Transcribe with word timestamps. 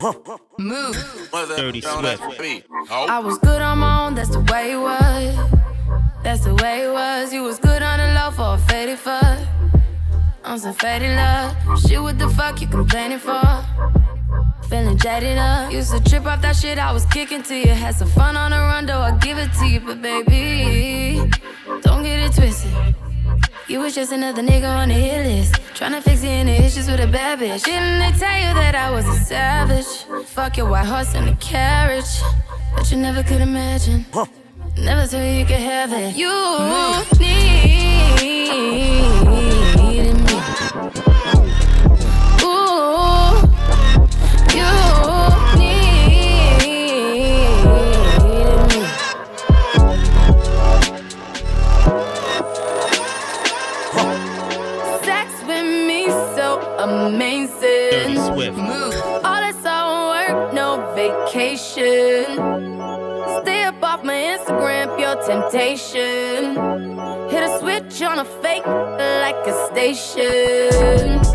Move. 0.00 1.28
Dirty 1.56 1.80
Swift. 1.80 2.22
I 2.88 3.18
was 3.18 3.36
good 3.38 3.60
on 3.60 3.78
my 3.78 4.06
own, 4.06 4.14
that's 4.14 4.28
the 4.28 4.40
way 4.40 4.72
it 4.72 4.76
was. 4.76 5.34
That's 6.22 6.44
the 6.44 6.54
way 6.54 6.84
it 6.84 6.92
was. 6.92 7.32
You 7.32 7.42
was 7.42 7.58
good 7.58 7.82
on 7.82 7.98
the 7.98 8.14
low 8.14 8.30
for 8.30 8.54
a 8.54 8.58
faded 8.68 8.98
fuck. 9.00 9.38
On 10.44 10.56
some 10.56 10.74
faded 10.74 11.16
love. 11.16 11.80
Shit, 11.80 12.00
what 12.00 12.16
the 12.16 12.28
fuck 12.28 12.60
you 12.60 12.68
complaining 12.68 13.18
for? 13.18 13.42
Feeling 14.68 14.98
jaded 14.98 15.36
up. 15.36 15.72
Used 15.72 15.90
to 15.90 16.00
trip 16.00 16.26
off 16.26 16.42
that 16.42 16.54
shit 16.54 16.78
I 16.78 16.92
was 16.92 17.04
kicking 17.06 17.42
to 17.42 17.56
you. 17.56 17.72
Had 17.74 17.96
some 17.96 18.08
fun 18.08 18.36
on 18.36 18.52
the 18.52 18.56
run, 18.56 18.86
though 18.86 19.00
I 19.00 19.16
give 19.18 19.36
it 19.36 19.52
to 19.54 19.66
you. 19.66 19.80
But 19.80 20.00
baby, 20.00 21.28
don't 21.82 22.04
get 22.04 22.20
it 22.20 22.32
twisted. 22.34 22.70
You 23.66 23.80
was 23.80 23.96
just 23.96 24.12
another 24.12 24.42
nigga 24.42 24.68
on 24.68 24.90
the 24.90 24.94
hit 24.94 25.26
list. 25.26 25.60
Tryna 25.78 26.02
fix 26.02 26.24
any 26.24 26.56
issues 26.56 26.90
with 26.90 26.98
a 26.98 27.06
bad 27.06 27.38
bitch. 27.38 27.62
Didn't 27.62 28.00
they 28.00 28.10
tell 28.18 28.36
you 28.36 28.52
that 28.52 28.74
I 28.74 28.90
was 28.90 29.06
a 29.06 29.14
savage? 29.14 30.26
Fuck 30.26 30.56
your 30.56 30.68
white 30.68 30.84
horse 30.84 31.14
and 31.14 31.28
a 31.28 31.36
carriage. 31.36 32.20
But 32.74 32.90
you 32.90 32.96
never 32.96 33.22
could 33.22 33.40
imagine. 33.40 34.04
Never 34.76 35.06
thought 35.06 35.22
you 35.22 35.44
could 35.44 35.60
have 35.60 35.92
it. 35.92 36.16
You 36.16 36.30
mm. 36.30 37.20
needed 37.20 39.27
temptation. 65.28 66.56
Hit 67.28 67.42
a 67.42 67.58
switch 67.60 68.00
on 68.00 68.18
a 68.18 68.24
fake 68.24 68.66
like 68.66 69.46
a 69.46 69.66
station. 69.68 71.27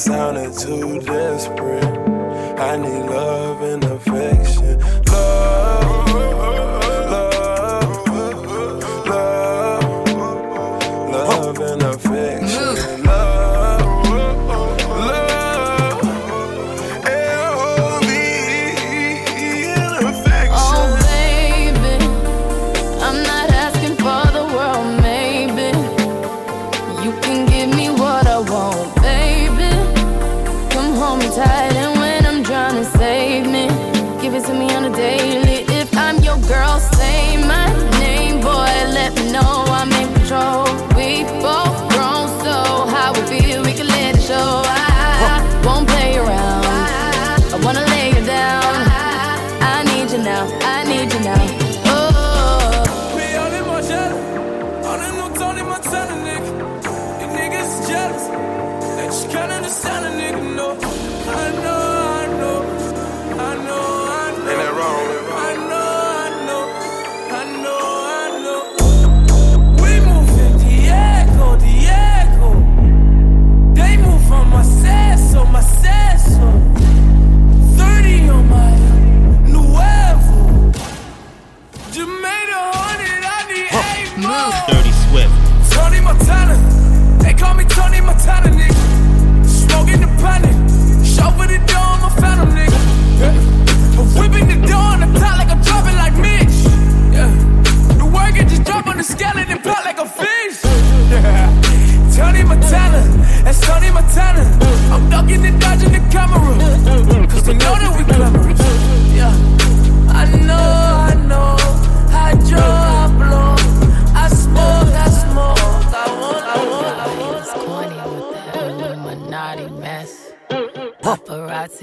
Sounding 0.00 0.54
too 0.56 0.98
desperate. 1.00 1.84
I 2.58 2.76
need 2.76 3.04
love 3.04 3.49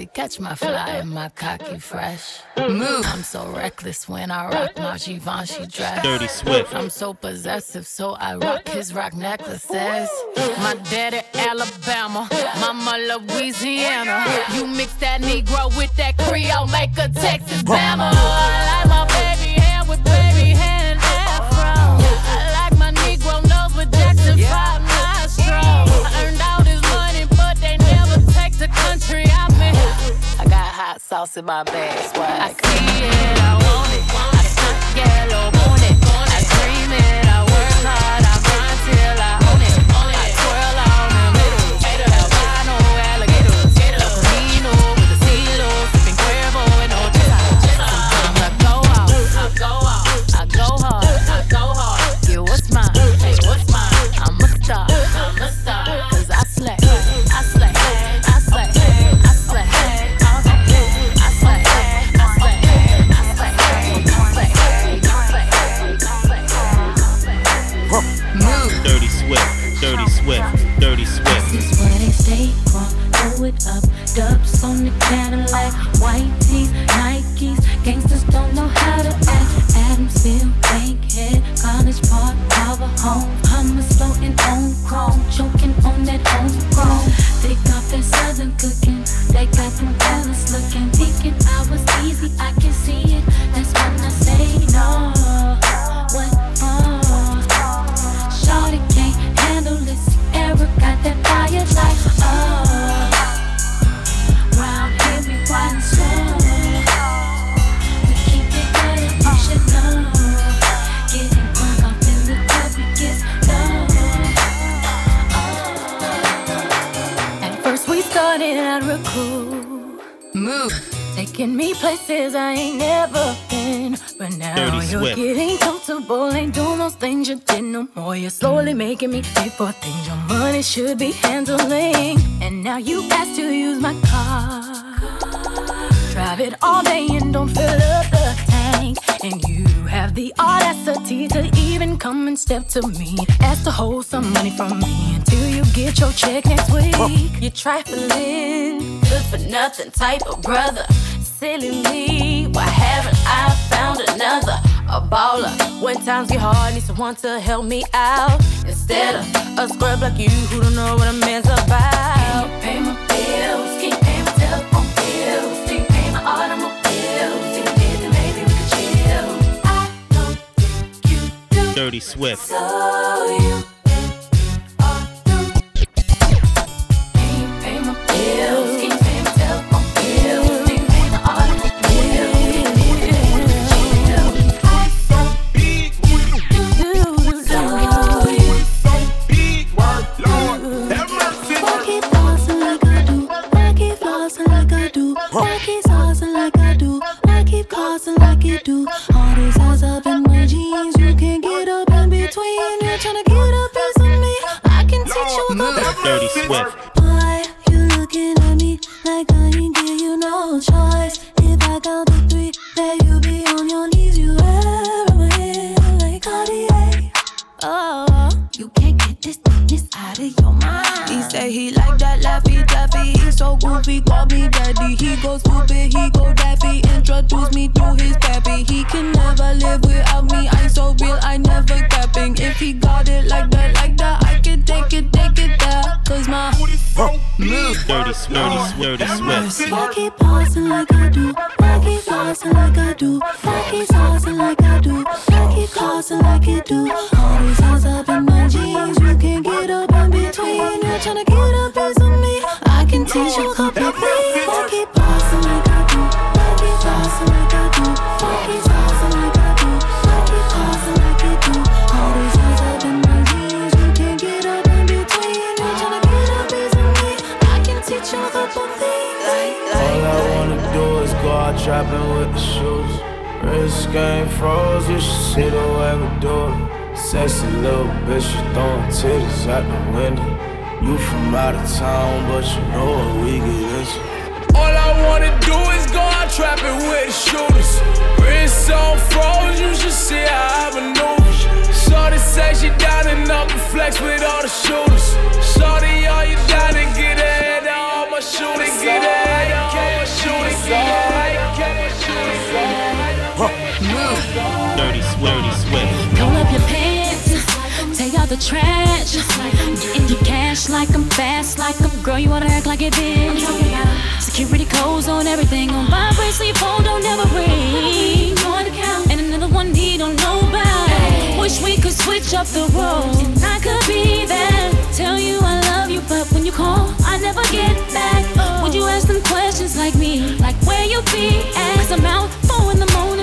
Catch 0.06 0.40
my 0.40 0.54
fly 0.54 0.90
and 0.90 1.10
my 1.10 1.30
cocky 1.30 1.80
fresh. 1.80 2.42
Move. 2.58 3.04
I'm 3.06 3.24
so 3.24 3.48
reckless 3.52 4.08
when 4.08 4.30
I 4.30 4.48
rock 4.50 4.78
my 4.78 4.98
Givenchy 4.98 5.66
dress. 5.66 6.04
Dirty 6.04 6.28
Swift. 6.28 6.74
I'm 6.76 6.90
so 6.90 7.14
possessive, 7.16 7.88
so 7.88 8.12
I 8.12 8.36
rock 8.36 8.68
his 8.68 8.94
rock 8.94 9.14
necklaces. 9.16 10.10
My 10.60 10.76
daddy 10.92 11.22
Alabama, 11.34 12.30
mama 12.60 12.98
Louisiana. 13.10 14.26
You 14.54 14.68
mix 14.68 14.94
that 14.96 15.22
Negro 15.22 15.76
with 15.78 15.96
that 15.98 16.18
Creole, 16.18 16.68
make 16.68 16.92
a 16.98 17.10
Texas 17.10 17.64
Bama. 17.64 18.12
I 18.14 18.84
like 18.84 18.90
my 18.90 19.06
baby 19.08 19.60
hair 19.60 19.84
with 19.90 20.04
baby 20.04 20.52
hair 20.52 20.94
and 20.94 21.00
afro. 21.00 21.74
I 22.30 22.70
like 22.70 22.78
my 22.78 22.92
Negro 22.92 23.42
nose 23.50 23.76
with 23.76 23.92
Jackson 23.92 24.38
Five 24.40 24.82
nostrils. 24.82 25.90
I 26.06 26.26
earned 26.26 26.42
all 26.42 26.64
this 26.64 26.82
money, 26.94 27.26
but 27.36 27.58
they 27.58 27.78
never 27.78 28.20
take 28.34 28.58
the 28.58 28.68
country 28.68 29.24
I'm 29.24 29.28
in. 29.28 29.28
I 29.28 29.30
got 29.30 29.47
hot 30.78 31.02
sauce 31.02 31.36
in 31.38 31.46
my 31.46 31.64
bag, 31.64 31.98
swag. 32.14 32.40
I 32.40 32.50
see 32.54 32.86
it, 33.10 33.38
I 33.42 33.54
want 33.66 33.92
it. 33.98 34.06
I 34.14 34.46
stunt 34.54 34.78
yellow, 35.02 35.50
want 35.58 35.82
it. 35.90 35.98
I 36.06 36.42
dream 36.54 36.92
it, 36.94 37.26
I 37.26 37.42
work 37.50 37.82
hard, 37.82 38.27
me 129.08 129.22
three, 129.22 129.50
four 129.50 129.72
things 129.72 130.08
your 130.08 130.16
money 130.28 130.62
should 130.62 130.98
be 130.98 131.12
handling. 131.12 132.20
And 132.42 132.64
now 132.64 132.78
you 132.78 133.08
ask 133.12 133.36
to 133.36 133.54
use 133.54 133.80
my 133.80 133.94
car. 134.06 134.62
Drive 136.12 136.40
it 136.40 136.56
all 136.62 136.84
day 136.84 137.08
and 137.12 137.34
don't 137.34 137.50
fill 137.50 137.82
up 137.82 138.10
the 138.10 138.36
tank. 138.48 138.98
And 139.24 139.42
you 139.48 139.66
have 139.86 140.16
the 140.16 140.34
audacity 140.40 141.28
to 141.30 141.50
even 141.58 141.98
come 141.98 142.28
and 142.28 142.38
step 142.38 142.68
to 142.70 142.88
me. 142.88 143.18
Ask 143.42 143.64
to 143.66 143.72
hold 143.72 144.06
some 144.06 144.32
money 144.34 144.52
from 144.52 144.80
me 144.80 145.16
until 145.16 145.48
you 145.48 145.64
get 145.74 146.00
your 146.00 146.12
check 146.12 146.46
next 146.46 146.72
week. 146.72 146.96
You're 147.42 147.52
trifling, 147.52 149.00
good 149.02 149.24
for 149.30 149.38
nothing 149.50 149.92
type 149.92 150.26
of 150.28 150.42
brother 150.42 150.86
silly 151.38 151.82
me. 151.84 152.48
Why 152.48 152.64
haven't 152.64 153.18
I 153.26 153.54
found 153.70 154.00
another? 154.00 154.58
A 154.90 155.02
baller. 155.02 155.54
When 155.82 155.96
times 156.04 156.32
get 156.32 156.40
hard, 156.40 156.74
need 156.74 156.84
someone 156.84 157.16
to 157.18 157.40
help 157.40 157.66
me 157.66 157.84
out. 157.94 158.40
Instead 158.66 159.16
of 159.16 159.26
a 159.60 159.68
scrub 159.72 160.02
like 160.02 160.18
you 160.18 160.30
who 160.30 160.62
don't 160.62 160.76
know 160.76 160.96
what 160.96 161.08
a 161.08 161.14
man's 161.14 161.46
about. 161.46 162.16
Can 162.18 162.46
you 162.46 162.52
pay 162.62 162.80
my 162.80 162.94
bills? 163.08 163.70
Can 163.82 163.92
paying 163.92 164.02
pay 164.02 164.20
my 164.24 164.32
telephone 164.42 164.88
bills? 164.98 165.68
Can 165.68 165.80
you 165.82 165.86
pay 165.86 166.12
my 166.12 166.24
automobiles? 166.24 167.58
If 167.58 167.66
you 168.02 168.10
maybe 168.10 168.42
we 168.48 168.54
could 168.58 168.70
chill. 168.74 169.28
I 169.66 169.92
don't 170.10 170.40
think 170.58 171.12
you 171.12 171.20
do. 171.50 171.74
Dirty 171.76 172.00
Swift. 172.00 172.44
So 172.44 172.56
you 173.40 173.57
bustin' 197.98 198.16
like 198.16 198.46
do. 198.64 198.88
All 199.16 199.36
these 199.36 199.58
eyes 199.58 199.82
up 199.82 200.06
in 200.06 200.22
my 200.24 200.46
jeans. 200.46 200.96
You 201.00 201.16
can't 201.16 201.42
get 201.42 201.68
up 201.68 201.90
in 201.90 202.12
between. 202.12 202.82
You're 202.82 202.98
tryna 203.00 203.26
get 203.26 203.54
up 203.64 203.72
me. 204.22 204.36
I 204.66 204.86
can 204.88 205.04
teach 205.04 205.16
you 205.16 205.48
a 205.50 205.74
couple. 205.82 206.30
Swift. 206.30 206.87
the 308.30 308.38
trash. 308.38 309.16
Like 309.38 309.54
Getting 309.54 310.08
your 310.08 310.20
cash 310.20 310.70
like 310.70 310.90
I'm 310.94 311.04
fast, 311.04 311.60
like 311.60 311.80
I'm 311.82 312.02
girl. 312.02 312.20
You 312.20 312.30
wanna 312.30 312.48
act 312.48 312.66
like 312.66 312.82
it 312.82 312.98
is. 313.00 313.48
Security 314.20 314.66
codes 314.66 315.08
on 315.08 315.28
everything. 315.28 315.70
On 315.70 315.90
my 315.90 316.12
bracelet, 316.16 316.48
your 316.48 316.56
phone 316.56 316.84
don't 316.84 317.04
ever 317.06 317.28
ring. 317.36 318.36
And 319.10 319.22
another 319.22 319.48
one 319.48 319.74
he 319.74 319.98
don't 319.98 320.18
know 320.18 320.40
about. 320.40 321.40
Wish 321.40 321.62
we 321.64 321.78
could 321.78 321.94
switch 321.94 322.34
up 322.34 322.48
the 322.48 322.68
roles. 322.76 323.22
And 323.22 323.44
I 323.44 323.60
could 323.60 323.88
be 323.88 324.26
there. 324.26 324.72
Tell 324.94 325.18
you 325.20 325.40
I 325.42 325.62
love 325.72 325.90
you, 325.90 326.02
but 326.10 326.30
when 326.32 326.46
you 326.46 326.52
call, 326.52 326.94
I 327.06 327.18
never 327.20 327.44
get 327.44 327.76
back. 327.94 328.24
Would 328.64 328.74
you 328.74 328.84
ask 328.88 329.08
them 329.08 329.22
questions 329.24 329.78
like 329.78 329.96
me? 329.96 330.36
Like 330.38 330.56
where 330.66 330.86
you 330.86 331.02
be 331.14 331.44
at? 331.56 331.76
Cause 331.78 331.92
I'm 331.92 332.06
out 332.06 332.30
four 332.48 332.72
in 332.72 332.80
the 332.80 332.92
morning. 332.98 333.17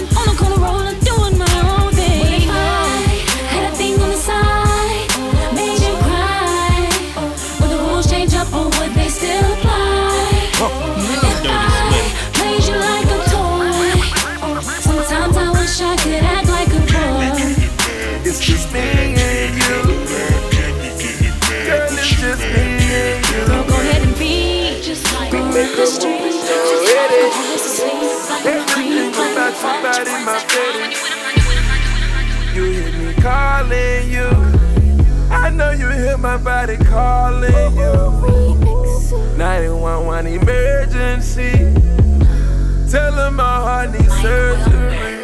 my 30.24 30.38
feelings. 30.48 31.00
You 32.54 32.64
hear 32.64 32.92
me 32.92 33.14
calling 33.20 34.10
you. 34.10 34.28
I 35.30 35.50
know 35.50 35.70
you 35.72 35.88
hear 35.90 36.16
my 36.16 36.38
body 36.38 36.76
calling 36.78 37.76
you. 37.76 38.14
911 39.36 40.26
emergency. 40.26 41.52
Tell 42.90 43.26
him 43.26 43.36
my 43.36 43.42
heart 43.42 43.90
needs 43.90 44.14
surgery. 44.22 45.23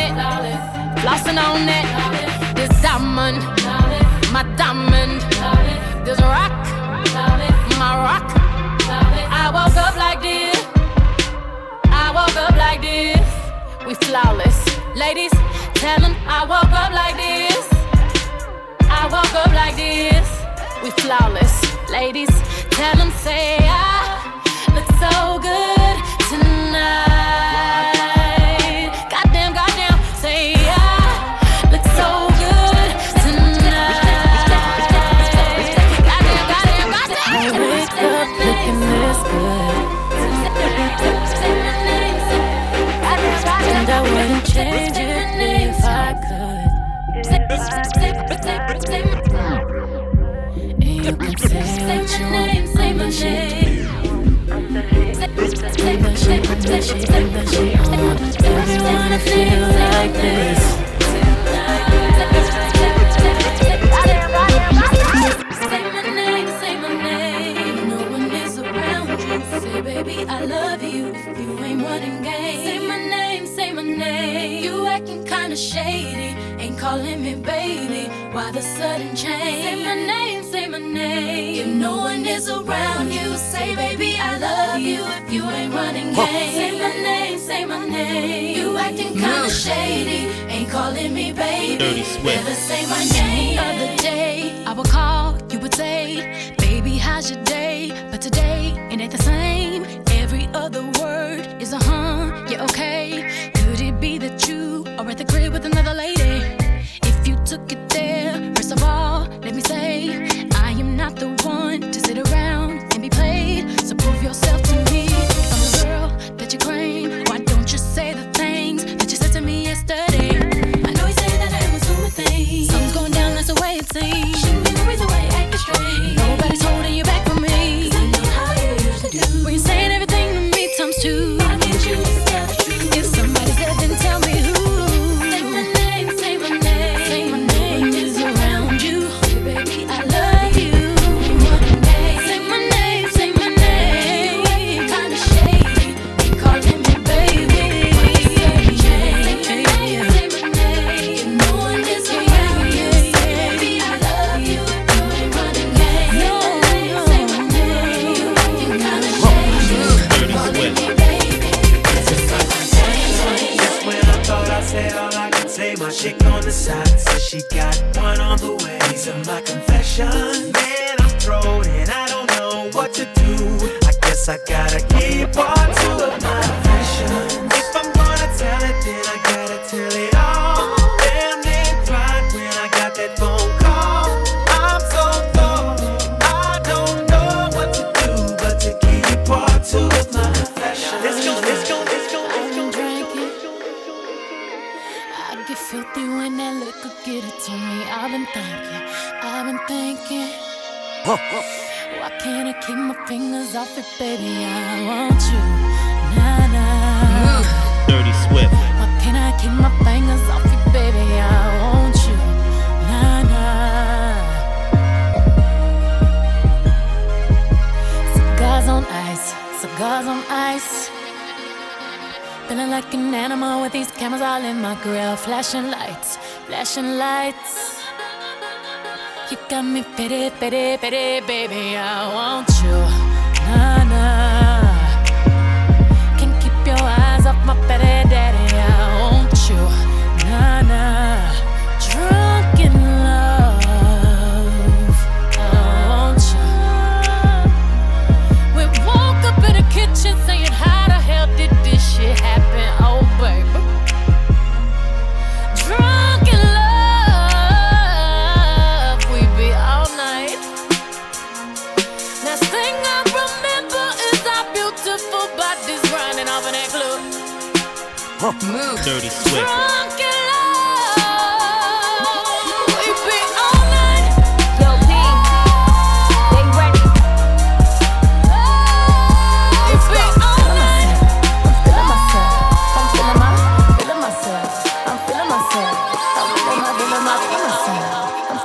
it, 0.00 0.12
flossing 1.02 1.38
on 1.38 1.68
it. 1.68 1.86
This 2.56 2.70
diamond, 2.82 3.38
my 4.32 4.42
diamond. 4.56 5.20
This 6.04 6.20
rock, 6.20 6.52
my 7.78 7.92
rock. 8.08 8.26
I 9.42 9.50
woke 9.52 9.76
up 9.76 9.96
like 9.96 10.20
this. 10.22 10.58
I 12.02 12.10
woke 12.16 12.36
up 12.36 12.56
like 12.56 12.80
this. 12.80 13.26
We 13.86 13.94
flawless, 14.06 14.58
ladies. 14.96 15.32
Tell 15.74 16.00
them 16.00 16.14
I 16.26 16.44
woke 16.44 16.72
up 16.82 16.92
like 16.92 17.16
this. 17.16 17.66
I 18.90 19.06
woke 19.14 19.34
up 19.42 19.52
like 19.54 19.76
this. 19.76 20.28
We 20.82 20.90
flawless, 21.02 21.54
ladies. 21.90 22.30
Tell 22.70 22.96
them 22.96 23.10
say 23.12 23.58
I 23.60 24.40
look 24.74 24.88
so 24.98 25.38
good 25.38 25.96
tonight. 26.28 27.09
that 56.80 56.86
she, 56.86 57.06
think 57.06 57.32
that 57.34 57.48
she 57.48 57.74
doesn't 58.42 58.82
wanna 58.84 59.18
feel 59.18 59.60
like 59.90 60.12
this. 60.12 60.80
Baby, 69.84 70.24
I 70.28 70.44
love 70.44 70.82
you. 70.82 71.06
You 71.38 71.64
ain't 71.64 71.82
running 71.82 72.22
game. 72.22 72.64
Say 72.64 72.78
my 72.86 72.96
name, 72.96 73.46
say 73.46 73.72
my 73.72 73.82
name. 73.82 74.64
You 74.64 74.86
acting 74.86 75.24
kinda 75.24 75.56
shady. 75.56 76.36
Ain't 76.58 76.78
calling 76.78 77.22
me 77.22 77.34
baby. 77.34 78.08
Why 78.32 78.50
the 78.52 78.62
sudden 78.62 79.14
change? 79.16 79.64
Say 79.64 79.84
my 79.84 79.94
name, 79.94 80.42
say 80.44 80.66
my 80.68 80.78
name. 80.78 81.60
If 81.60 81.66
no 81.66 81.96
one 81.98 82.26
is 82.26 82.48
around 82.48 83.12
you, 83.12 83.36
say 83.36 83.74
baby 83.74 84.09
love 84.40 84.80
you 84.80 85.00
if 85.18 85.32
you 85.32 85.42
ain't 85.50 85.72
running 85.74 86.14
game. 86.14 86.52
Say 86.58 86.72
my 86.78 86.94
name, 87.08 87.38
say 87.38 87.64
my 87.64 87.86
name. 87.86 88.56
You 88.56 88.76
acting 88.78 89.14
kinda 89.14 89.50
shady, 89.50 90.20
ain't 90.54 90.70
calling 90.70 91.12
me 91.12 91.32
baby. 91.32 92.04
Never 92.24 92.54
say 92.68 92.82
my 92.94 93.04
name. 93.18 93.58
Other 93.58 93.96
day, 93.96 94.64
I 94.66 94.72
would 94.72 94.88
call, 94.88 95.36
you 95.50 95.58
would 95.60 95.74
say, 95.74 96.54
baby, 96.58 96.96
how's 96.96 97.30
your 97.30 97.42
day? 97.44 97.92
But 98.10 98.22
today. 98.22 98.49
An 222.94 223.14
animal 223.14 223.60
with 223.62 223.72
these 223.72 223.90
cameras 223.90 224.22
all 224.22 224.42
in 224.42 224.60
my 224.60 224.74
grill. 224.82 225.16
Flashing 225.16 225.70
lights, 225.70 226.16
flashing 226.46 226.98
lights. 226.98 227.78
You 229.30 229.36
got 229.48 229.62
me 229.62 229.82
pity, 229.96 230.30
pity, 230.40 230.76
pity, 230.78 231.26
baby. 231.26 231.76
I 231.76 232.14
want 232.14 232.48
you. 232.62 232.89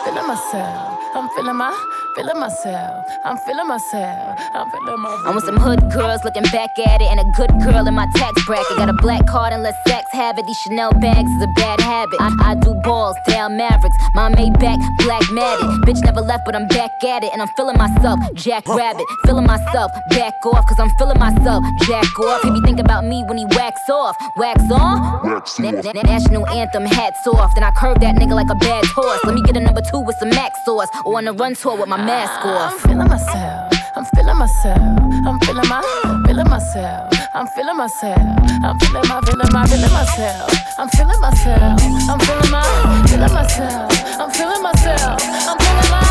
Feeling 0.06 0.28
myself. 0.28 1.00
I'm 1.16 1.30
feeling 1.30 1.56
my, 1.56 1.72
feeling 2.16 2.40
myself. 2.40 3.06
I'm 3.26 3.38
feeling 3.38 3.68
myself. 3.68 4.40
I'm 4.54 4.70
feeling 4.72 5.02
my, 5.02 5.12
feeling 5.12 5.26
my, 5.26 5.26
feeling 5.26 5.26
myself. 5.26 5.26
I'm 5.26 5.26
feeling 5.26 5.26
myself. 5.26 5.26
I'm 5.26 5.26
feeling 5.26 5.26
my, 5.26 5.26
feeling 5.26 5.26
myself. 5.26 5.26
I'm 5.26 5.26
feeling 5.26 5.26
myself. 5.26 5.26
I'm 5.26 5.26
feeling 5.26 5.26
my. 5.26 5.30
I'm 5.30 5.36
with 5.36 5.46
some 5.46 5.58
hood 5.58 5.82
girls 5.92 6.24
looking 6.24 6.44
back 6.52 6.80
at 6.80 7.02
it, 7.02 7.10
and 7.12 7.20
a 7.20 7.28
good 7.36 7.52
girl 7.64 7.88
in 7.88 7.94
my 7.94 8.08
tax 8.16 8.46
bracket. 8.46 8.78
Got 8.78 8.90
a 8.90 8.94
black 8.94 9.26
card 9.28 9.54
and 9.54 9.64
let 9.64 9.76
sex 9.88 10.12
have 10.12 10.38
it. 10.38 10.46
These 10.46 10.60
Chanel 10.60 10.92
bags 10.94 11.30
is 11.32 11.44
a 11.44 11.52
bad 11.56 11.82
habit. 11.82 12.20
I, 12.22 12.30
I 12.42 12.56
do 12.56 12.74
balls, 12.84 13.18
down 13.28 13.58
Mavericks. 13.58 13.98
My 14.14 14.30
Maybach, 14.32 14.80
black 15.00 15.24
matted. 15.32 15.66
Bitch 15.88 16.04
never 16.04 16.22
left, 16.22 16.46
but 16.46 16.56
I'm 16.56 16.68
back 16.68 16.92
at 17.04 17.24
it, 17.24 17.32
and 17.34 17.42
I'm 17.42 17.50
feeling 17.58 17.78
myself. 17.78 18.20
Jack 18.36 18.68
Rabbit, 18.68 19.06
feeling 19.26 19.46
myself. 19.46 19.92
Back 20.12 20.46
off, 20.46 20.66
cause 20.68 20.80
I'm 20.80 20.92
feeling 20.98 21.20
myself. 21.20 21.64
Jack 21.88 22.08
off. 22.20 22.42
He 22.44 22.52
be 22.52 22.62
think 22.62 22.80
about 22.80 23.04
me 23.06 23.24
when 23.24 23.38
he 23.38 23.46
wax 23.58 23.90
off. 23.90 24.16
Wax 24.38 24.62
on? 24.72 25.24
Wax 25.26 25.60
na- 25.60 25.72
na- 25.72 25.92
National 26.06 26.48
anthem, 26.50 26.86
hats 26.86 27.26
off. 27.28 27.54
Then 27.56 27.64
I 27.64 27.72
curve 27.72 28.00
that 28.02 28.16
nigga 28.16 28.36
like 28.36 28.50
a 28.50 28.56
bad 28.56 28.86
horse. 28.86 29.20
Let 29.26 29.34
me 29.34 29.42
get 29.42 29.58
a 29.58 29.60
number 29.60 29.82
two 29.82 30.00
with 30.00 30.05
some 30.26 30.36
max 30.36 30.64
sauce, 30.66 30.90
or 31.06 31.18
on 31.18 31.28
a 31.28 31.34
run 31.34 31.56
tour 31.56 31.78
with 31.78 31.88
my 31.88 31.98
mask 31.98 32.32
ah, 32.44 32.68
off. 32.68 32.74
I'm 32.74 32.90
feeling 32.90 33.08
myself. 33.08 33.74
I'm 33.96 34.06
feeling 34.06 34.38
myself. 34.38 34.78
I'm 35.26 35.40
feeling 35.40 35.68
my, 35.70 36.24
feeling 36.26 36.50
myself. 36.50 37.14
I'm 37.34 37.48
feeling 37.48 37.78
myself. 37.78 38.18
I'm 38.64 38.80
feeling 38.80 39.08
my, 39.08 39.22
feeling 39.22 39.54
my, 39.54 39.66
feeling 39.68 39.94
myself. 39.94 40.80
I'm 40.80 40.90
feeling 40.90 41.22
myself. 41.22 41.82
I'm 42.10 42.20
feeling 42.20 42.52
my, 42.52 43.06
feeling 43.08 43.34
myself. 43.34 44.20
I'm 44.20 44.32
feeling 44.32 44.62
myself. 44.62 45.22
I'm 45.22 45.58
feeling 45.58 45.92
my. 45.92 46.05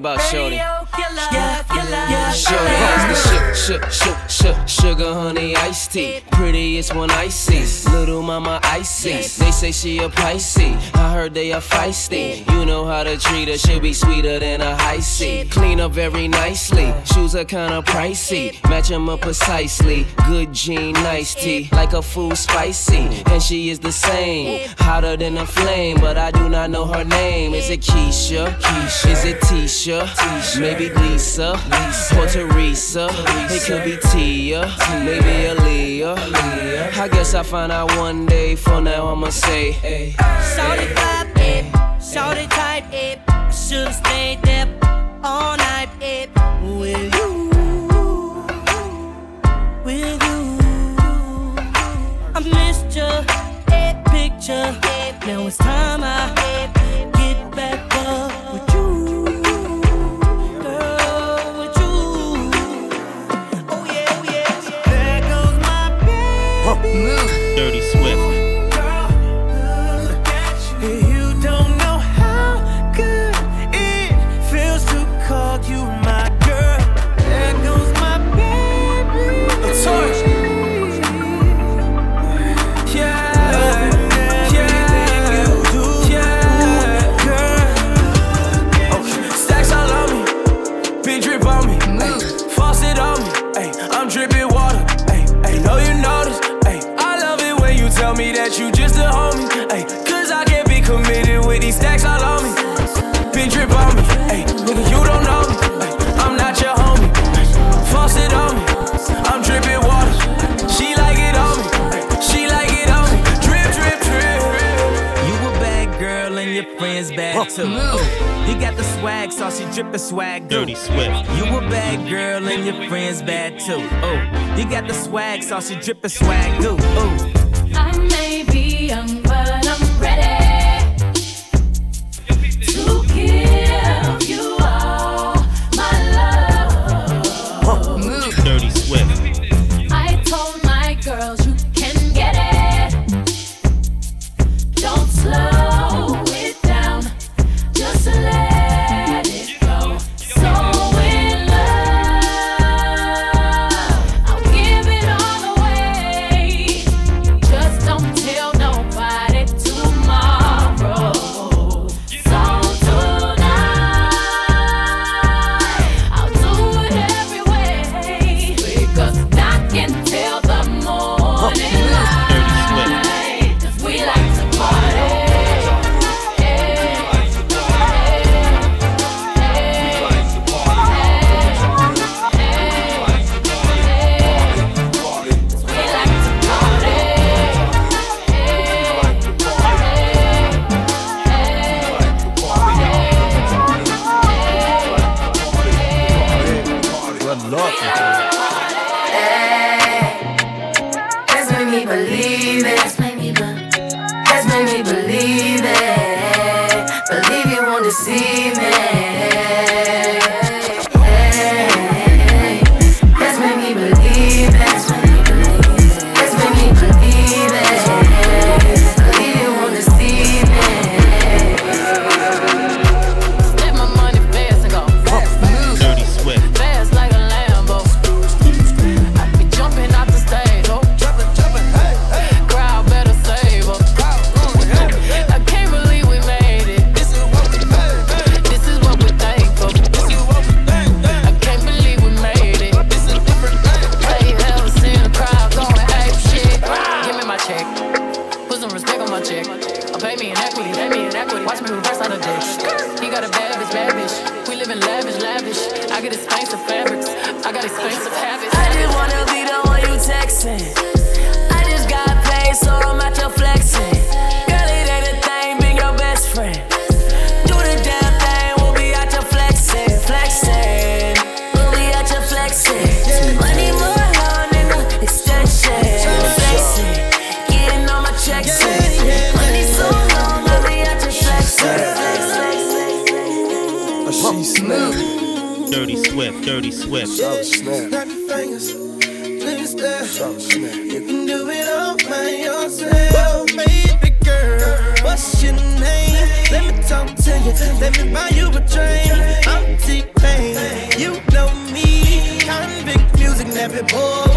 about 0.00 0.20
shorty. 0.22 0.56
Yeah, 0.56 0.86
yeah, 1.30 2.32
shorty, 2.32 4.19
honey 5.30 5.54
iced 5.54 5.92
tea. 5.92 6.20
Prettiest 6.32 6.94
one 6.94 7.10
I 7.10 7.28
see. 7.28 7.64
Little 7.90 8.22
mama 8.22 8.58
icy. 8.64 9.12
They 9.12 9.52
say 9.52 9.70
she 9.70 9.98
a 9.98 10.08
Pisces. 10.08 10.76
I 10.94 11.12
heard 11.12 11.34
they 11.34 11.52
are 11.52 11.60
feisty. 11.60 12.44
You 12.52 12.66
know 12.66 12.84
how 12.84 13.04
to 13.04 13.16
treat 13.16 13.48
her. 13.48 13.56
She 13.56 13.78
be 13.78 13.92
sweeter 13.92 14.38
than 14.40 14.60
a 14.60 14.74
high 14.76 14.98
C. 14.98 15.44
Clean 15.48 15.78
up 15.80 15.92
very 15.92 16.26
nicely. 16.26 16.92
Shoes 17.04 17.36
are 17.36 17.44
kinda 17.44 17.82
pricey. 17.82 18.44
Match 18.68 18.88
them 18.88 19.08
up 19.08 19.20
precisely. 19.20 20.06
Good 20.26 20.52
jean, 20.52 20.94
nice 20.94 21.34
tea. 21.34 21.68
Like 21.72 21.92
a 21.92 22.02
food 22.02 22.36
spicy. 22.36 23.22
And 23.26 23.40
she 23.40 23.70
is 23.70 23.78
the 23.78 23.92
same. 23.92 24.68
Hotter 24.78 25.16
than 25.16 25.38
a 25.38 25.46
flame. 25.46 25.98
But 26.00 26.16
I 26.18 26.30
do 26.32 26.48
not 26.48 26.70
know 26.70 26.86
her 26.86 27.04
name. 27.04 27.54
Is 27.54 27.70
it 27.70 27.82
Keisha? 27.82 28.44
Keisha. 28.58 29.12
Is 29.12 29.24
it 29.24 29.40
Tisha? 29.42 30.00
Tisha. 30.06 30.60
Maybe 30.60 30.88
Lisa. 30.88 31.52
Lisa. 31.70 32.18
Or 32.18 32.26
Teresa. 32.26 32.50
Teresa. 32.50 33.54
It 33.54 33.62
could 33.66 33.84
be 33.84 33.96
Tia. 34.10 34.40
Tia. 34.40 35.04
Maybe 35.04 35.19
baby 35.22 36.00
Aaliyah. 36.02 36.98
I 36.98 37.08
guess 37.08 37.34
I'll 37.34 37.44
find 37.44 37.72
out 37.72 37.96
one 37.96 38.26
day. 38.26 38.56
For 38.56 38.80
now, 38.80 39.08
I'ma 39.08 39.30
say, 39.30 39.72
hey. 39.72 40.12
Shout 40.54 40.78
it 40.78 40.96
up, 40.98 41.26
it. 41.36 41.64
Tight, 42.50 42.84
it. 42.92 43.18
Should've 43.52 43.94
stayed 43.94 44.42
there 44.42 44.68
all 45.22 45.56
night, 45.56 45.90
it. 46.00 46.28
With 46.62 47.14
you, 47.14 47.52
with 49.84 50.22
you. 50.26 50.40
I 52.34 52.40
missed 52.56 52.96
your 52.96 53.22
picture. 54.12 54.76
Now 55.26 55.46
it's 55.46 55.58
time 55.58 56.02
I 56.02 56.32
get 57.14 57.56
back. 57.56 57.89
saucy 125.50 125.74
drippin' 125.74 126.08
swag 126.08 126.62
do. 126.62 126.79
niggas. 288.50 289.40
Please 289.40 289.70
stop. 289.70 290.38
You 290.54 291.00
can 291.06 291.26
do 291.26 291.48
it 291.50 291.68
all 291.68 291.96
by 291.96 292.30
yourself. 292.30 293.46
Baby 293.48 294.14
girl, 294.24 294.76
what's 295.02 295.42
your 295.42 295.52
name? 295.52 296.28
Let 296.50 296.74
me 296.74 296.82
talk 296.82 297.14
to 297.14 297.38
you. 297.38 297.52
Let 297.80 297.98
me 297.98 298.12
buy 298.12 298.28
you 298.30 298.48
a 298.48 298.60
drink. 298.60 299.46
I'm 299.46 299.76
T-Pain. 299.78 300.98
You 300.98 301.20
know 301.32 301.52
me. 301.72 302.40
Convict 302.40 303.18
music, 303.18 303.48
never 303.48 303.82
boy. 303.84 304.29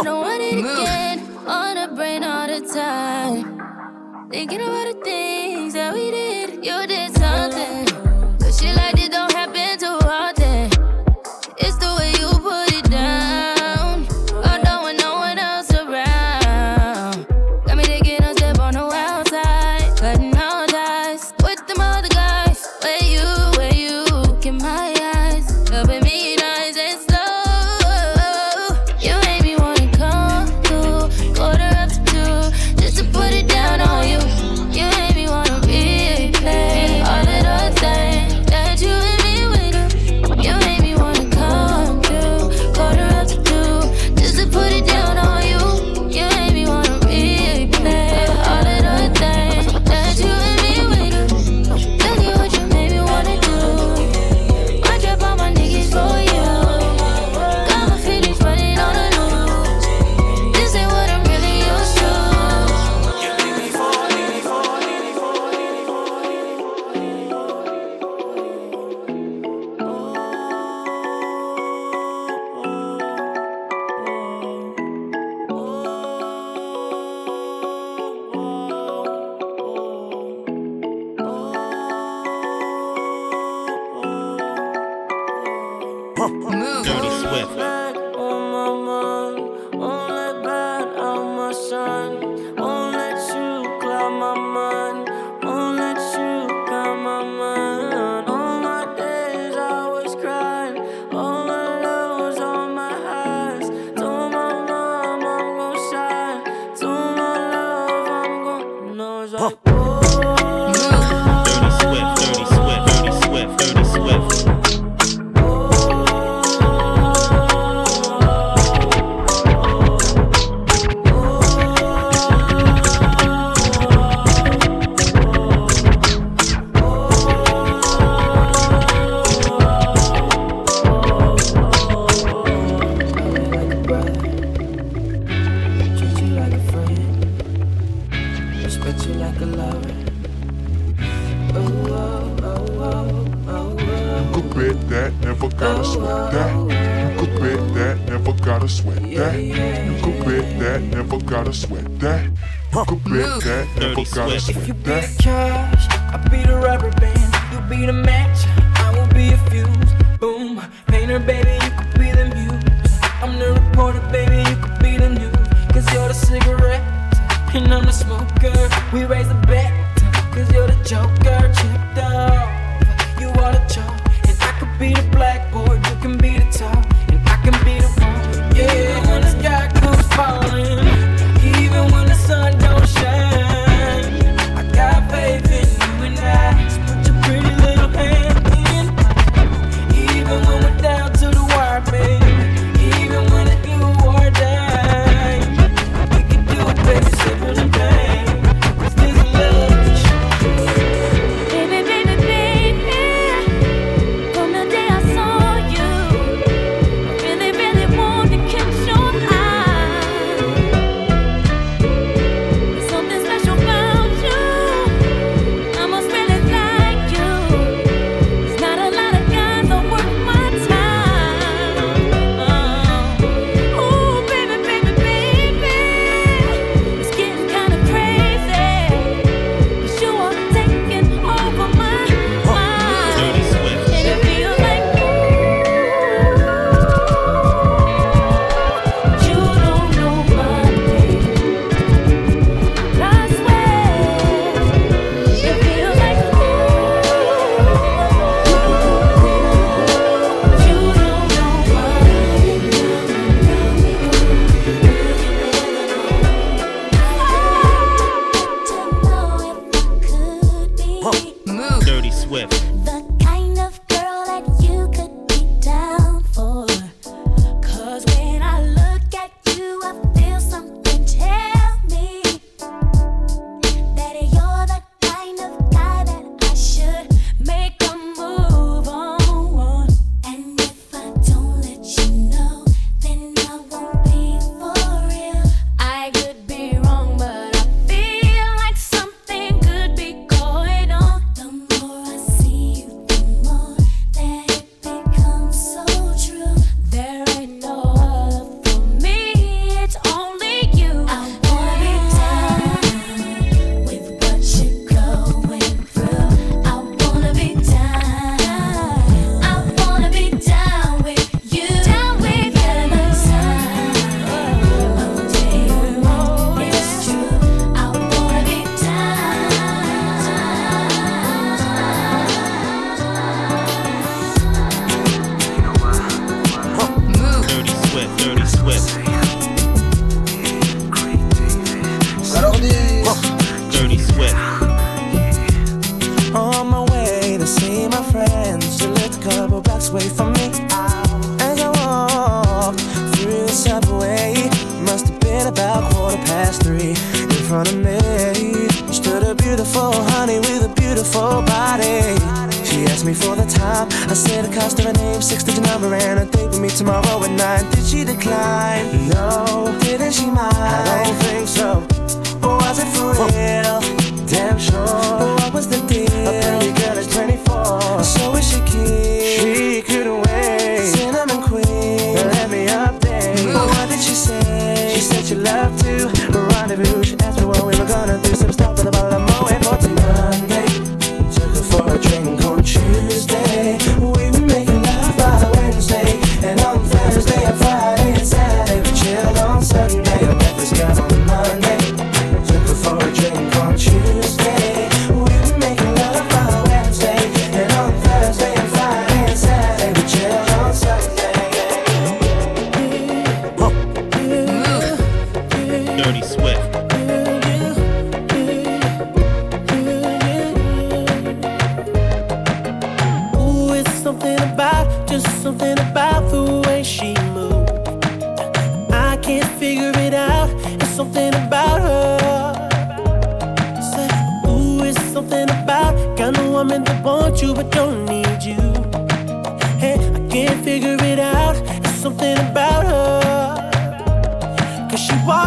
I 0.00 0.02
don't 0.02 0.20
want 0.22 0.42
it 0.42 0.58
again. 0.60 1.18
On 1.46 1.74
the 1.74 1.94
brain 1.94 2.24
all 2.24 2.46
the 2.46 2.66
time. 2.66 4.30
Thinking 4.30 4.62
about 4.62 4.94
the 4.94 5.00
things 5.04 5.74
that 5.74 5.92
we 5.92 6.10
did. 6.10 6.64
You 6.64 6.86
did 6.86 7.12
something. 7.18 7.89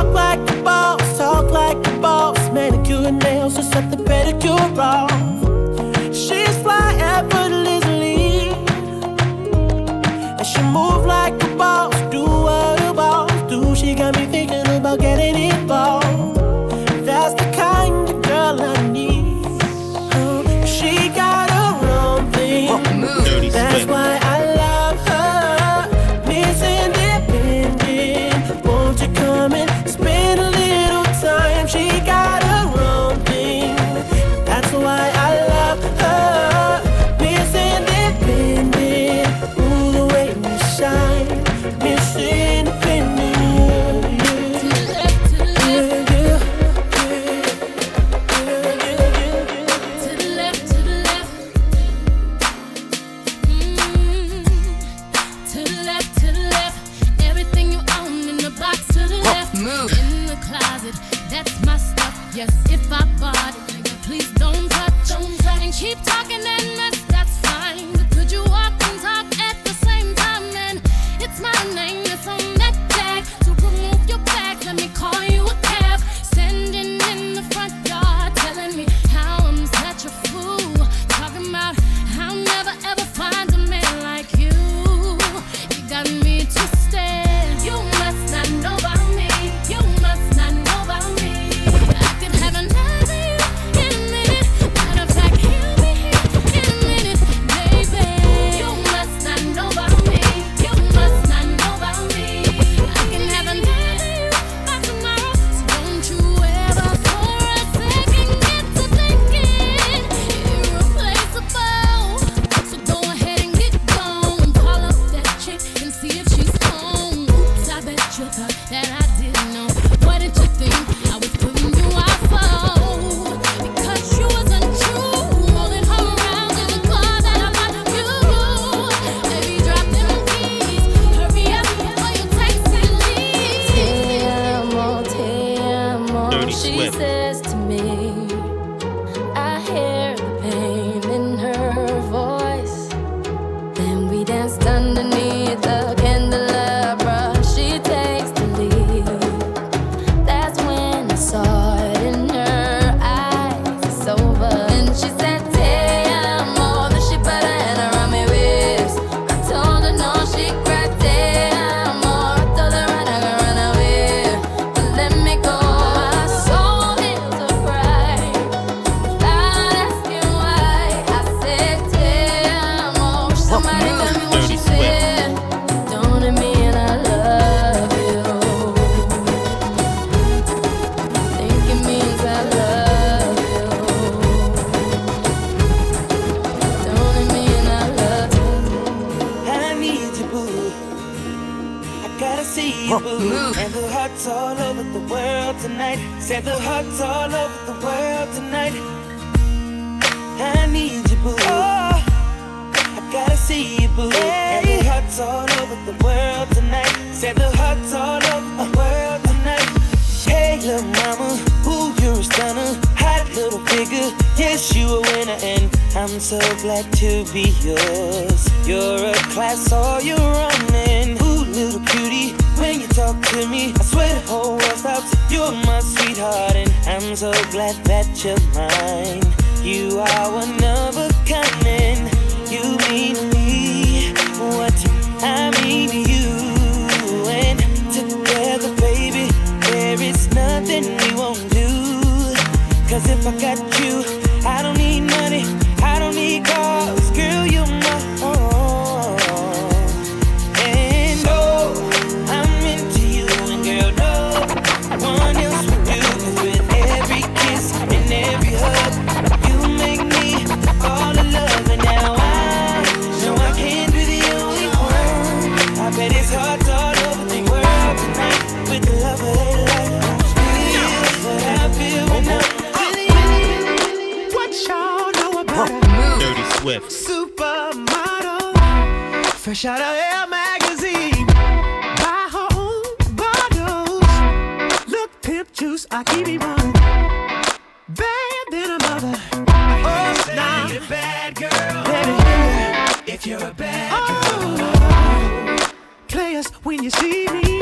Talk 0.03 0.13
like 0.13 0.49
a 0.49 0.63
boss, 0.63 1.17
talk 1.17 1.49
like 1.49 1.87
a 1.87 1.91
boss. 2.01 2.37
Manicure 2.51 3.07
and 3.07 3.23
nails, 3.23 3.55
just 3.55 3.71
set 3.71 3.89
the 3.89 3.95
pedicure 3.95 4.77
off. 4.77 5.09
She's 6.13 6.57
fly 6.61 6.93
effortlessly, 6.99 8.49
and 10.37 10.45
she 10.45 10.61
move 10.63 11.05
like. 11.05 11.22
you're 220.03 220.17
running. 220.17 221.17
Ooh, 221.23 221.45
little 221.45 221.79
cutie, 221.87 222.33
when 222.59 222.81
you 222.81 222.87
talk 222.87 223.19
to 223.29 223.47
me, 223.47 223.73
I 223.79 223.83
swear 223.83 224.13
the 224.13 224.27
whole 224.27 224.57
world 224.57 224.77
stops. 224.77 225.15
You're 225.31 225.51
my 225.51 225.79
sweetheart, 225.79 226.55
and 226.55 226.71
I'm 226.87 227.15
so 227.15 227.31
glad 227.51 227.75
that 227.85 228.07
you're 228.23 228.39
mine. 228.53 229.23
You 229.63 229.99
are 229.99 230.31
one 230.31 230.61
of 230.63 230.97
a 230.97 231.09
kind, 231.25 231.67
and 231.67 232.01
you 232.51 232.77
mean 232.89 233.15
me 233.31 234.13
what 234.57 234.75
I 235.23 235.51
mean 235.63 235.89
to 235.89 236.01
you. 236.11 236.29
And 237.29 237.59
together, 237.93 238.75
baby, 238.81 239.31
there 239.71 240.01
is 240.01 240.29
nothing 240.33 240.83
we 240.83 241.15
won't 241.15 241.49
do. 241.49 241.69
Cause 242.89 243.09
if 243.09 243.25
I 243.25 243.31
got 243.39 243.59
you, 243.79 244.03
I 244.45 244.61
don't 244.61 244.77
need 244.77 245.01
money, 245.01 245.45
I 245.81 245.97
don't 245.99 246.15
need 246.15 246.45
cars. 246.45 247.02
fresh 279.53 279.65
out 279.65 279.81
of 279.81 279.95
Air 279.95 280.27
Magazine. 280.27 281.27
Buy 281.27 282.27
whole 282.31 282.83
bottles. 283.13 284.87
Look, 284.87 285.21
pimp 285.21 285.51
juice, 285.51 285.85
I 285.91 286.03
keep 286.03 286.25
me 286.25 286.37
one. 286.39 286.73
Bad 287.89 288.45
than 288.49 288.69
a 288.71 288.79
mother. 288.87 289.19
Oh, 289.31 290.23
now. 290.35 290.67
Nah. 290.67 290.89
bad 290.89 291.35
girl. 291.35 291.83
Baby, 291.85 293.11
if 293.11 293.27
you're 293.27 293.43
a 293.43 293.53
bad 293.53 293.91
oh, 293.93 295.57
girl. 295.57 295.73
Players, 296.07 296.47
when 296.65 296.81
you 296.81 296.89
see 296.89 297.27
me, 297.27 297.59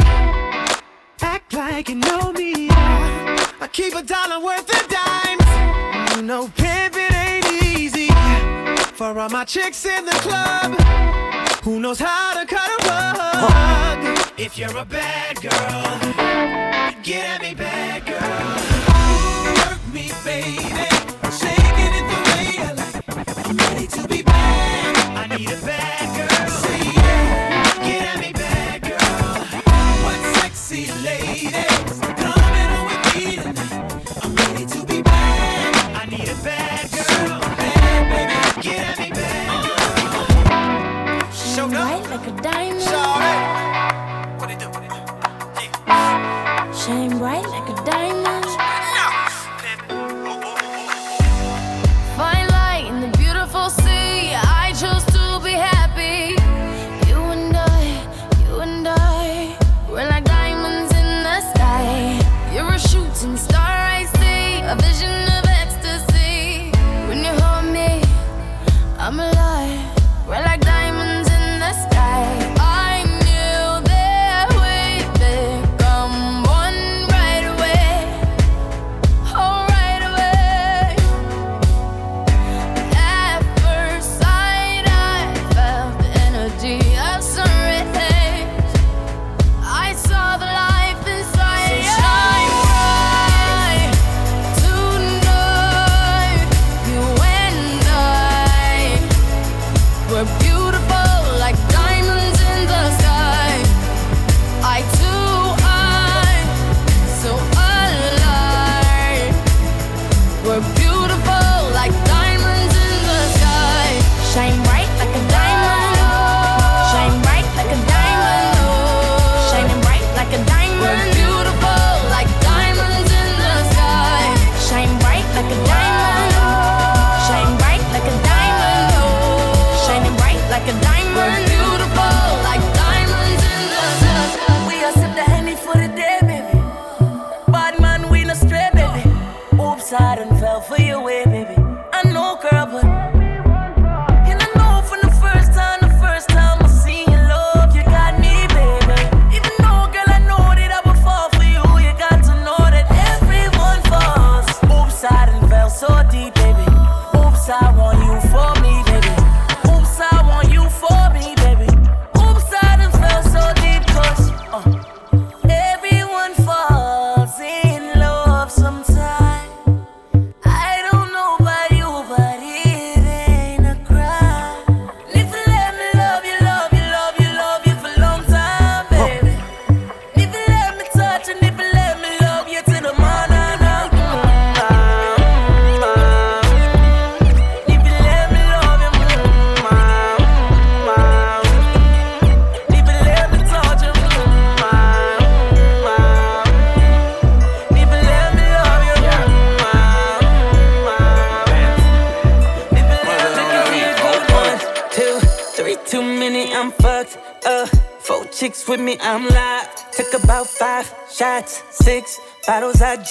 act 1.22 1.54
like 1.54 1.90
you 1.90 1.96
know 1.96 2.32
me. 2.32 2.70
I 2.70 3.68
keep 3.70 3.96
a 3.96 4.04
dollar 4.04 4.40
worth 4.40 4.70
of 4.70 4.88
dimes. 4.88 6.16
You 6.16 6.22
know, 6.22 6.50
pimping 6.56 7.14
ain't 7.14 7.52
easy. 7.78 8.10
For 8.94 9.20
all 9.20 9.30
my 9.30 9.44
chicks 9.44 9.86
in 9.86 10.06
the 10.06 10.18
club. 10.24 11.21
Who 11.64 11.80
knows 11.80 12.00
how 12.00 12.40
to 12.40 12.48
cut 12.48 12.70
a 12.70 12.88
rug? 12.88 14.32
If 14.36 14.58
you're 14.58 14.76
a 14.76 14.84
bad 14.84 15.40
girl, 15.40 16.00
get 17.04 17.24
at 17.24 17.42
me, 17.44 17.54
bad 17.54 18.04
girl. 18.04 19.70
Work 19.70 19.94
me, 19.94 20.12
baby. 20.26 20.91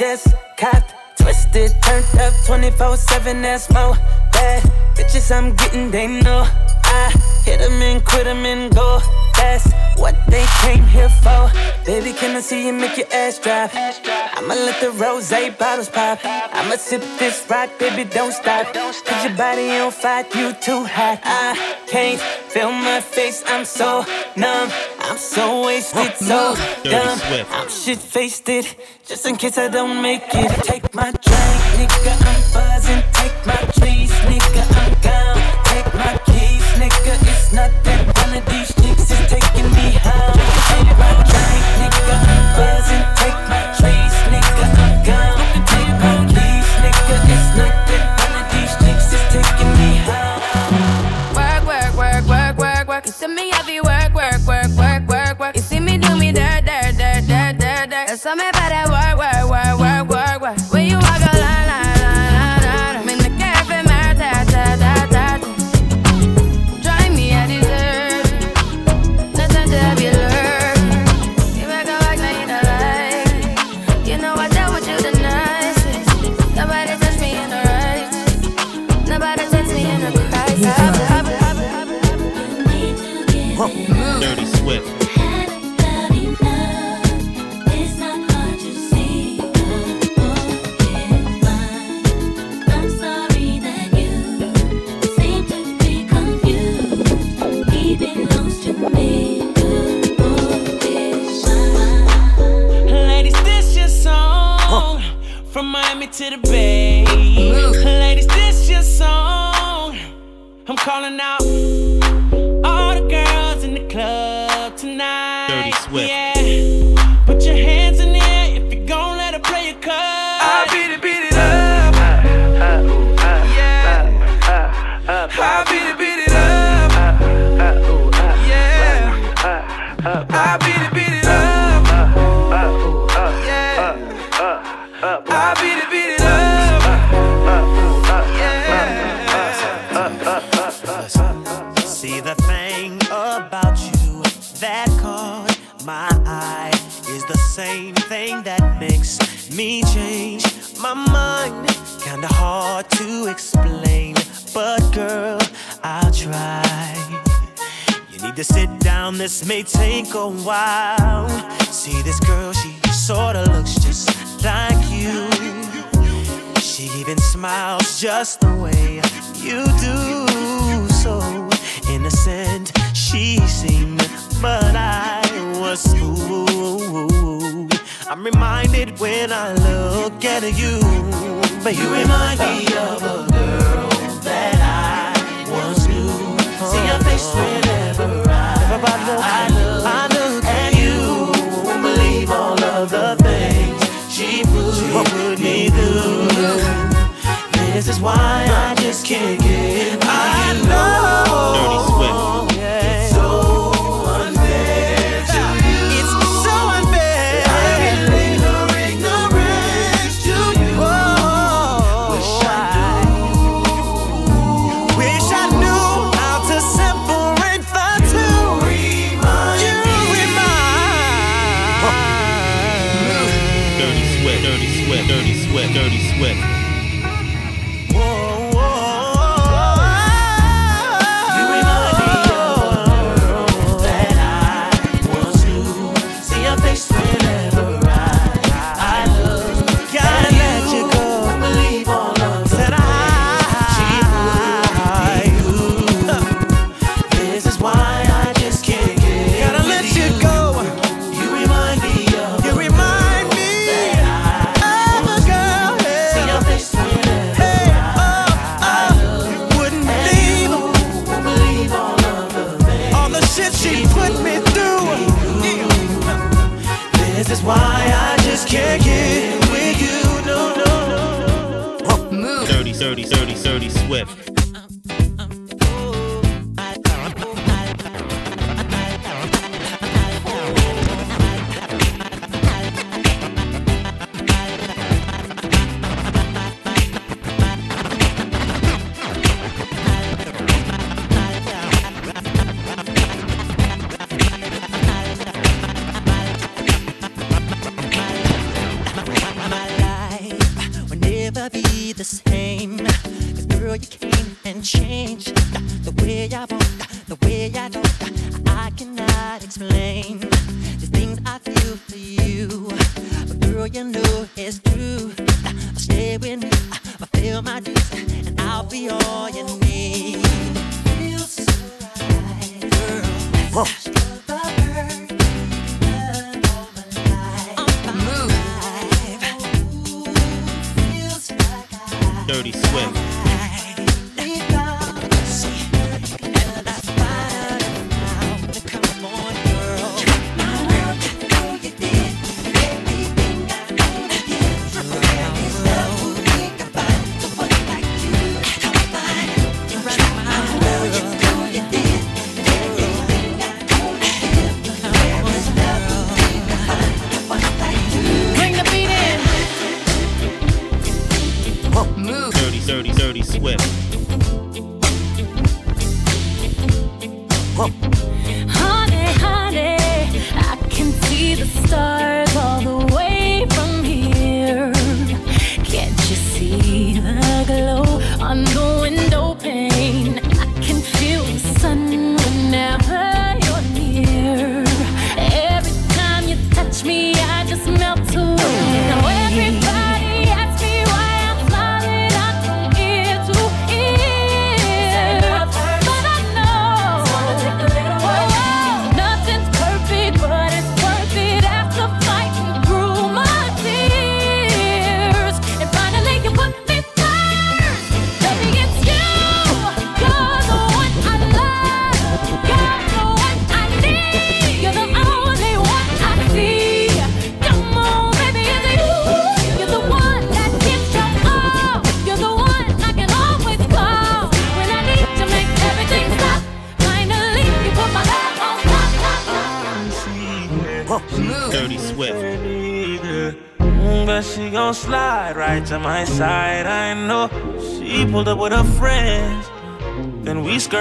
just 0.00 0.28
copped, 0.56 0.94
twisted, 1.18 1.70
turned 1.82 2.20
up 2.20 2.32
24 2.46 2.96
7. 2.96 3.42
That's 3.42 3.68
more 3.68 3.92
bad 4.32 4.62
bitches 4.96 5.30
I'm 5.30 5.54
getting, 5.54 5.90
they 5.90 6.06
know. 6.06 6.46
I 6.84 7.12
hit 7.44 7.60
them 7.60 7.82
and 7.82 8.02
quit 8.02 8.24
them 8.24 8.46
and 8.46 8.69
wanna 12.40 12.48
see 12.48 12.66
you 12.66 12.72
make 12.72 12.96
your 12.96 13.06
ass 13.12 13.38
drop. 13.38 13.70
I'ma 13.74 14.54
let 14.54 14.80
the 14.80 14.90
rose 14.92 15.30
bottles 15.58 15.90
pop. 15.90 16.20
I'ma 16.24 16.76
sip 16.76 17.02
this 17.18 17.44
rock, 17.50 17.68
baby, 17.78 18.08
don't 18.08 18.32
stop. 18.32 18.72
Cause 18.72 19.24
your 19.24 19.36
body 19.36 19.76
on 19.76 19.90
fire, 19.90 20.24
you 20.34 20.52
too 20.54 20.84
hot. 20.84 21.20
I 21.22 21.76
can't 21.86 22.20
feel 22.20 22.72
my 22.72 23.00
face, 23.00 23.42
I'm 23.46 23.64
so 23.64 24.04
numb. 24.36 24.70
I'm 25.00 25.18
so 25.18 25.66
wasted, 25.66 26.16
so 26.16 26.54
dumb. 26.84 27.18
I'm 27.50 27.68
shit 27.68 27.98
faced 27.98 28.48
it, 28.48 28.74
just 29.04 29.26
in 29.26 29.36
case 29.36 29.58
I 29.58 29.68
don't 29.68 30.00
make 30.00 30.22
it. 30.32 30.50
Take 30.64 30.94
my 30.94 31.10
drink, 31.10 31.60
nigga, 31.76 32.12
I'm 32.30 32.40
buzzing. 32.54 33.02
Take 33.20 33.38
my 33.44 33.62
trees, 33.76 34.12
nigga, 34.30 34.62
I'm 34.80 34.92
gone. 35.04 35.40
Take 35.70 35.92
my 35.94 36.14
keys, 36.24 36.66
nigga, 36.80 37.14
it's 37.32 37.52
nothing. 37.52 38.00
One 38.20 38.38
of 38.38 38.46
these 38.46 38.69
me 149.54 149.82
change 149.94 150.44
my 150.80 150.94
mind. 150.94 151.68
Kinda 152.00 152.28
hard 152.28 152.88
to 152.90 153.26
explain, 153.26 154.14
but 154.54 154.80
girl, 154.92 155.38
I'll 155.82 156.12
try. 156.12 156.94
You 158.10 158.18
need 158.22 158.36
to 158.36 158.44
sit 158.44 158.70
down, 158.80 159.18
this 159.18 159.44
may 159.44 159.62
take 159.62 160.14
a 160.14 160.28
while. 160.28 161.28
See 161.70 162.02
this 162.02 162.20
girl, 162.20 162.52
she 162.52 162.72
sorta 162.92 163.42
looks 163.52 163.74
just 163.74 164.08
like 164.44 164.82
you. 164.90 165.28
She 166.60 166.84
even 167.00 167.18
smiles 167.18 168.00
just 168.00 168.40
the 168.40 168.54
way 168.54 169.00
you 169.36 169.64
do. 169.78 170.88
So 171.02 171.20
innocent 171.90 172.72
she 172.94 173.38
seemed, 173.46 174.08
but 174.40 174.74
I 174.76 175.22
was 175.60 175.86
fooled. 175.94 177.19
I'm 178.10 178.24
reminded 178.24 178.98
when 178.98 179.30
I 179.30 179.52
look 179.52 180.24
at 180.24 180.42
you. 180.42 180.80
But 181.62 181.76
you 181.76 181.94
remind 181.94 182.40
me 182.40 182.66
of 182.76 183.00
a 183.04 183.30
girl 183.30 183.88
that 184.26 184.58
I 184.58 185.48
once 185.48 185.86
knew. 185.86 186.10
See 186.72 186.86
your 186.88 186.98
face 187.04 187.32
whenever 187.32 188.28
I, 188.28 188.56
I 189.22 189.48
look, 189.54 189.84
I 189.86 190.08
look 190.08 190.44
at 190.44 190.74
you. 190.74 191.30
Believe 191.82 192.32
all 192.32 192.60
of 192.60 192.90
the 192.90 193.14
things 193.22 193.80
she 194.12 194.42
put 194.42 195.38
me 195.38 195.70
through. 195.70 196.26
This 197.72 197.86
is 197.86 198.00
why 198.00 198.44
I 198.50 198.74
just 198.80 199.06
can't 199.06 199.40
get 199.40 200.00
by. 200.00 200.39
can't 268.50 268.82
get 268.82 269.50
with 269.52 269.80
you, 269.80 270.26
no, 270.26 270.52
no, 270.56 271.78
no. 271.78 272.26
Huh. 272.26 272.46
30, 272.46 272.72
30, 272.72 273.04
30, 273.04 273.34
30, 273.34 273.70
swift. 273.70 274.09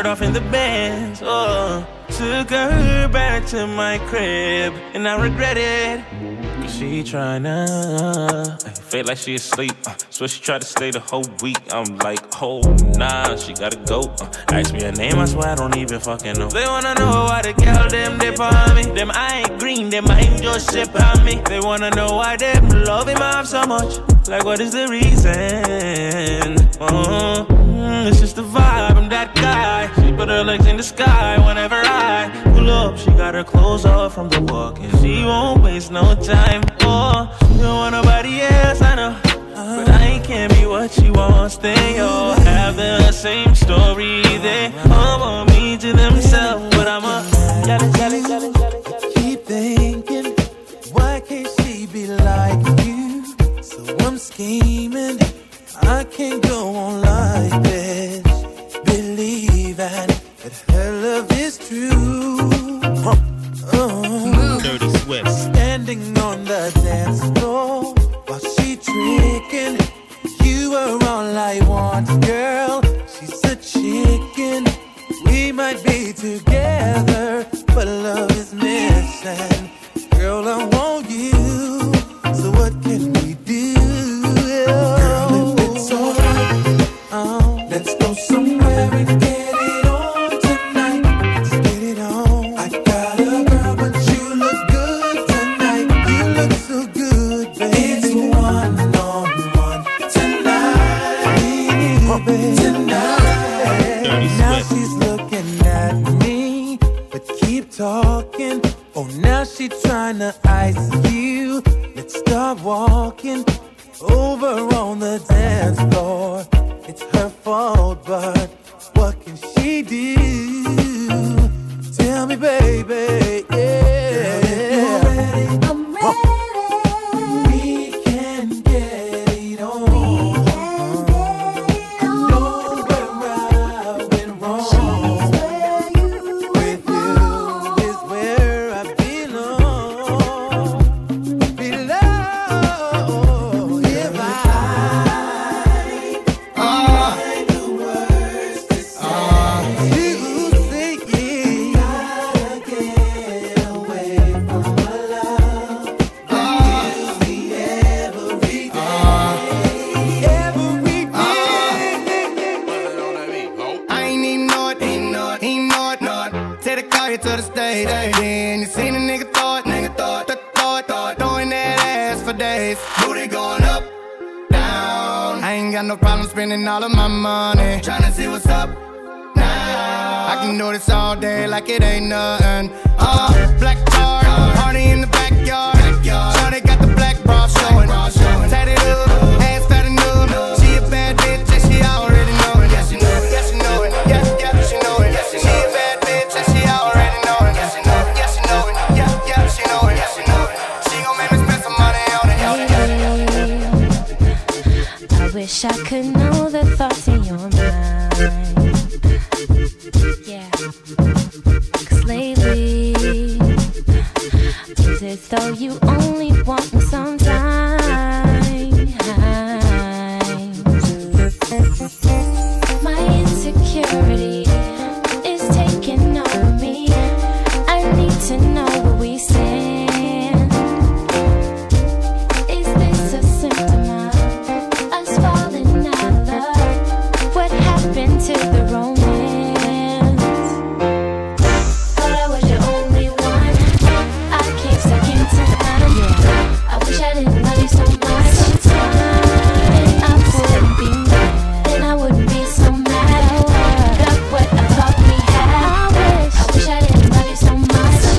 off 0.06 0.22
in 0.22 0.34
the 0.34 0.42
bands. 0.42 1.22
Oh, 1.24 1.86
took 2.10 2.50
her 2.50 3.08
back 3.08 3.46
to 3.48 3.68
my 3.68 3.98
crib, 4.10 4.74
and 4.94 5.08
I 5.08 5.22
regret 5.22 5.58
it. 5.58 6.04
Cause 6.62 6.76
she 6.76 7.04
tryna 7.04 7.68
uh, 7.68 8.58
feel 8.74 9.06
like 9.06 9.18
she 9.18 9.36
asleep. 9.36 9.74
Uh, 9.86 9.96
so 10.10 10.28
she 10.28 10.42
tried 10.42 10.62
to 10.62 10.68
stay 10.68 10.92
the 10.92 11.00
whole 11.00 11.26
week. 11.42 11.58
I'm 11.72 11.98
like, 11.98 12.20
oh 12.42 12.62
nah, 12.98 13.36
she 13.36 13.54
gotta 13.54 13.78
go. 13.86 14.02
Uh. 14.02 14.32
Ask 14.50 14.74
me 14.74 14.84
her 14.84 14.92
name, 14.92 15.18
I 15.18 15.26
swear 15.26 15.50
I 15.50 15.56
don't 15.56 15.76
even 15.78 16.00
fucking 16.00 16.34
know. 16.34 16.50
They 16.50 16.66
wanna 16.66 16.96
know 16.96 17.26
why 17.30 17.42
the 17.42 17.54
girl 17.54 17.90
them 17.90 18.20
dip 18.20 18.40
on 18.40 18.76
me. 18.76 18.84
Them 18.84 19.12
I 19.14 19.40
ain't 19.40 19.60
green, 19.60 19.90
them 19.90 20.08
I 20.08 20.20
ain't 20.20 20.42
just 20.42 20.72
ship 20.72 20.90
on 21.00 21.26
me. 21.26 21.42
They 21.46 21.60
wanna 21.60 21.90
know 21.92 22.16
why 22.16 22.38
them 22.38 22.70
love 22.70 23.08
him 23.08 23.18
off 23.18 23.48
so 23.48 23.66
much. 23.66 24.00
Like 24.28 24.46
what 24.46 24.60
is 24.60 24.72
the 24.72 24.88
reason? 24.88 26.56
Uh-huh. 26.80 27.59
It's 28.08 28.20
just 28.20 28.36
the 28.36 28.44
vibe, 28.44 28.96
I'm 28.96 29.10
that 29.10 29.36
guy. 29.36 29.88
She 30.02 30.12
put 30.14 30.30
her 30.30 30.44
legs 30.44 30.66
in 30.66 30.78
the 30.78 30.84
sky 30.84 31.38
whenever 31.46 31.76
I 31.76 32.30
pull 32.54 32.70
up. 32.70 32.98
She 32.98 33.12
got 33.12 33.34
her 33.34 33.44
clothes 33.44 33.86
off 33.86 34.14
from 34.14 34.30
the 34.30 34.42
walk, 34.42 34.80
and 34.80 34.92
she 35.00 35.24
won't 35.24 35.64
waste 35.64 35.92
no 35.92 36.16
time. 36.16 36.64
Oh, 36.82 37.30
you 37.52 37.62
don't 37.62 37.76
want 37.76 37.94
nobody 37.94 38.42
else, 38.42 38.82
I 38.82 38.96
know. 38.96 39.16
But 39.54 39.90
I 39.90 40.20
can't 40.24 40.54
be 40.54 40.66
what 40.66 40.92
she 40.92 41.12
wants. 41.12 41.58
They 41.58 42.00
all 42.00 42.34
have 42.34 42.76
the 42.76 43.12
same 43.12 43.54
story. 43.56 44.22
They 44.22 44.72
all 44.90 45.20
want 45.20 45.50
me 45.52 45.78
to 45.78 45.94
themselves, 45.94 46.76
but 46.76 46.88
I'm 46.88 47.04
a 47.04 47.19
it 181.68 181.84
ain't 181.84 182.06
nothing. 182.06 182.49